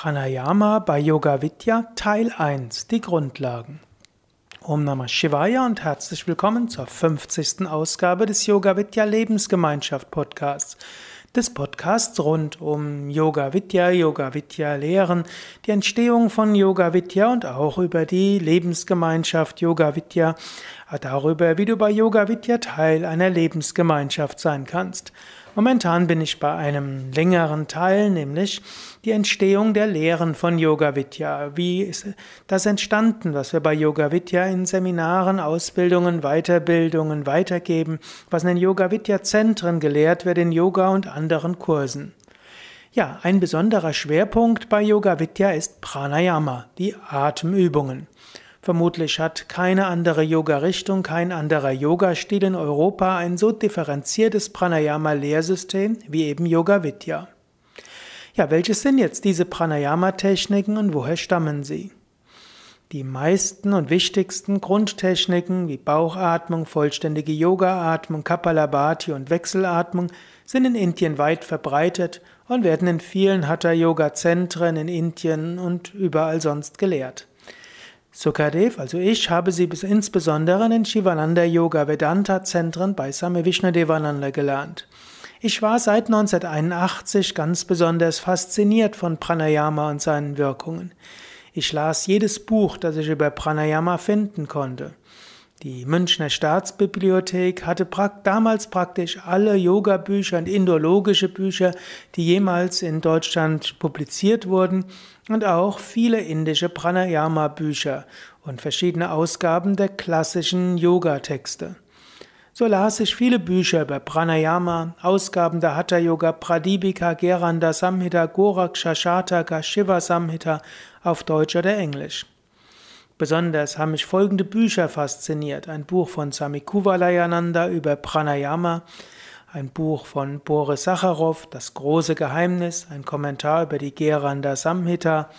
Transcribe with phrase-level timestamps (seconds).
[0.00, 3.80] Pranayama bei Yoga Vidya Teil 1 Die Grundlagen.
[4.60, 7.66] Om Namah Shivaya und herzlich willkommen zur 50.
[7.66, 10.76] Ausgabe des Yoga Vidya Lebensgemeinschaft Podcasts.
[11.34, 15.24] Des Podcasts rund um Yoga Vidya, Yoga Vidya Lehren,
[15.66, 20.36] die Entstehung von Yoga Vidya und auch über die Lebensgemeinschaft Yoga Vidya,
[21.00, 25.12] darüber, wie du bei Yoga Vidya Teil einer Lebensgemeinschaft sein kannst.
[25.58, 28.62] Momentan bin ich bei einem längeren Teil, nämlich
[29.04, 31.56] die Entstehung der Lehren von Yoga Vidya.
[31.56, 32.06] Wie ist
[32.46, 37.98] das entstanden, was wir bei Yoga Vidya in Seminaren, Ausbildungen, Weiterbildungen weitergeben,
[38.30, 42.14] was in den Yoga Vidya Zentren gelehrt wird, in Yoga und anderen Kursen.
[42.92, 48.06] Ja, ein besonderer Schwerpunkt bei Yoga Vidya ist Pranayama, die Atemübungen.
[48.68, 56.24] Vermutlich hat keine andere Yoga-Richtung, kein anderer Yoga-Stil in Europa ein so differenziertes Pranayama-Lehrsystem wie
[56.24, 57.28] eben Yoga Vidya.
[58.34, 61.92] Ja, welches sind jetzt diese Pranayama-Techniken und woher stammen sie?
[62.92, 70.08] Die meisten und wichtigsten Grundtechniken wie Bauchatmung, vollständige Yoga-Atmung, Kapalabhati und Wechselatmung
[70.44, 76.76] sind in Indien weit verbreitet und werden in vielen Hatha-Yoga-Zentren in Indien und überall sonst
[76.76, 77.27] gelehrt.
[78.10, 83.44] Sukadev, also ich, habe sie bis insbesondere in den Shivananda Yoga Vedanta Zentren bei Same
[83.44, 84.88] Vishnadevananda gelernt.
[85.40, 90.92] Ich war seit 1981 ganz besonders fasziniert von Pranayama und seinen Wirkungen.
[91.52, 94.94] Ich las jedes Buch, das ich über Pranayama finden konnte.
[95.64, 97.84] Die Münchner Staatsbibliothek hatte
[98.22, 101.72] damals praktisch alle Yoga-Bücher und indologische Bücher,
[102.14, 104.84] die jemals in Deutschland publiziert wurden,
[105.28, 108.06] und auch viele indische Pranayama-Bücher
[108.44, 111.74] und verschiedene Ausgaben der klassischen Yoga-Texte.
[112.52, 118.94] So las ich viele Bücher über Pranayama, Ausgaben der Hatha Yoga Pradipika, Geranda Samhita, Goraksha
[118.94, 120.62] Shataka, Shiva Samhita
[121.02, 122.26] auf Deutsch oder Englisch.
[123.18, 125.68] Besonders haben mich folgende Bücher fasziniert.
[125.68, 128.82] Ein Buch von Sami Kuvalayananda über Pranayama,
[129.52, 135.30] ein Buch von Boris Sacharow, Das große Geheimnis, ein Kommentar über die Geranda Samhita,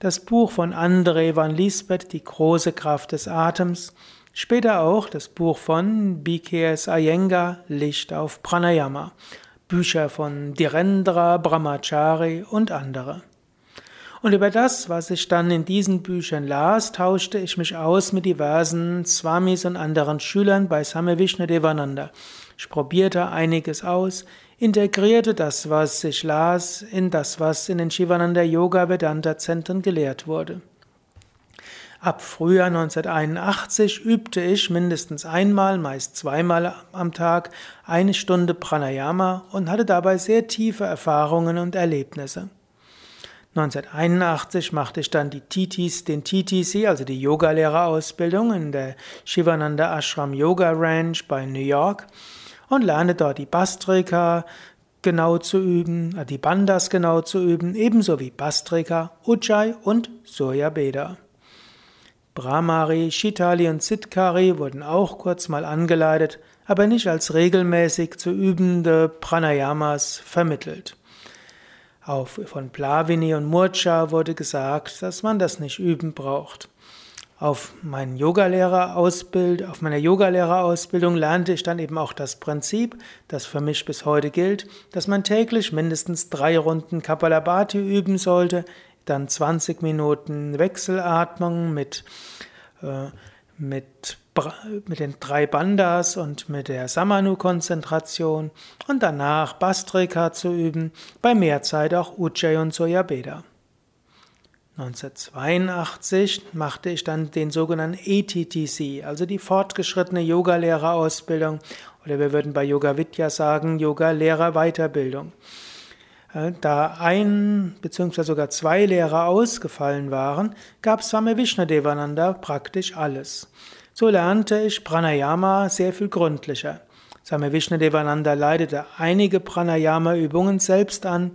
[0.00, 3.94] das Buch von André van Lisbeth, Die große Kraft des Atems,
[4.34, 9.12] später auch das Buch von BKS Iyengar, Licht auf Pranayama,
[9.66, 13.22] Bücher von Dhirendra Brahmachari und andere.
[14.24, 18.24] Und über das, was ich dann in diesen Büchern las, tauschte ich mich aus mit
[18.24, 22.10] diversen Swamis und anderen Schülern bei Same Vishnadevananda.
[22.56, 24.24] Ich probierte einiges aus,
[24.56, 30.26] integrierte das, was ich las, in das, was in den Shivananda Yoga Vedanta Zentren gelehrt
[30.26, 30.62] wurde.
[32.00, 37.50] Ab Frühjahr 1981 übte ich mindestens einmal, meist zweimal am Tag
[37.84, 42.48] eine Stunde Pranayama und hatte dabei sehr tiefe Erfahrungen und Erlebnisse.
[43.56, 50.34] 1981 machte ich dann die TTs, den TTC, also die Yogalehrerausbildung in der Shivananda Ashram
[50.34, 52.08] Yoga Ranch bei New York
[52.68, 54.44] und lernte dort die Bastrika
[55.02, 60.70] genau zu üben, äh, die Bandas genau zu üben, ebenso wie Bastrika, Ujjayi und Surya
[60.70, 61.16] Beda.
[62.34, 69.08] Brahmari, Shitali und Siddhkari wurden auch kurz mal angeleitet, aber nicht als regelmäßig zu übende
[69.08, 70.96] Pranayamas vermittelt.
[72.06, 76.68] Auf, von Plavini und Murcha wurde gesagt, dass man das nicht üben braucht.
[77.38, 82.96] Auf, meinen Yogalehrerausbild, auf meiner Yogalehrerausbildung lernte ich dann eben auch das Prinzip,
[83.28, 88.66] das für mich bis heute gilt, dass man täglich mindestens drei Runden Kapalabhati üben sollte,
[89.06, 92.04] dann 20 Minuten Wechselatmung mit,
[92.82, 93.06] äh,
[93.58, 94.18] mit
[94.86, 98.50] mit den drei Bandas und mit der Samanu-Konzentration
[98.88, 100.90] und danach Bastrika zu üben,
[101.22, 103.44] bei Mehrzeit auch Ujjayi und Soyabeda.
[104.76, 111.60] 1982 machte ich dann den sogenannten ETTC, also die fortgeschrittene Yogalehrerausbildung
[112.04, 115.28] oder wir würden bei Yoga Vidya sagen Yoga-Lehrer-Weiterbildung.
[115.28, 115.73] Äh,
[116.60, 118.22] da ein bzw.
[118.22, 123.48] sogar zwei Lehrer ausgefallen waren, gab Swami Vishnadevananda praktisch alles.
[123.92, 126.80] So lernte ich Pranayama sehr viel gründlicher.
[127.24, 131.32] Swami Vishnadevananda leitete einige Pranayama-Übungen selbst an,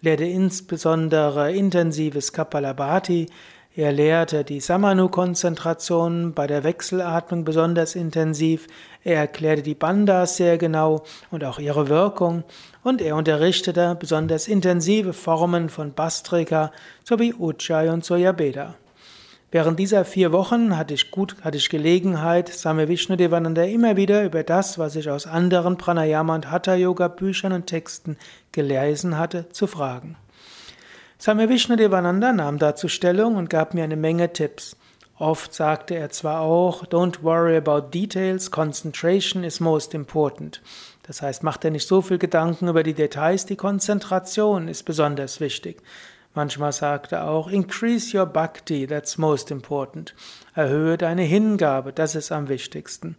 [0.00, 3.28] lehrte insbesondere intensives Kapalabhati,
[3.76, 8.66] er lehrte die Samanu-Konzentration bei der Wechselatmung besonders intensiv,
[9.04, 12.42] er erklärte die Bandas sehr genau und auch ihre Wirkung
[12.82, 16.72] und er unterrichtete besonders intensive Formen von Bastrika
[17.04, 18.74] sowie Ujjayi und Soyabeda.
[19.52, 24.42] Während dieser vier Wochen hatte ich gut, hatte ich Gelegenheit, Same Vishnudevananda immer wieder über
[24.42, 28.16] das, was ich aus anderen Pranayama und Hatha Yoga Büchern und Texten
[28.52, 30.16] gelesen hatte, zu fragen.
[31.20, 34.74] Swami Vishnudevananda nahm dazu Stellung und gab mir eine Menge Tipps.
[35.18, 40.62] Oft sagte er zwar auch, don't worry about details, concentration is most important.
[41.02, 45.40] Das heißt, mach dir nicht so viel Gedanken über die Details, die Konzentration ist besonders
[45.40, 45.82] wichtig.
[46.32, 50.14] Manchmal sagte er auch, increase your bhakti, that's most important.
[50.54, 53.16] Erhöhe deine Hingabe, das ist am wichtigsten.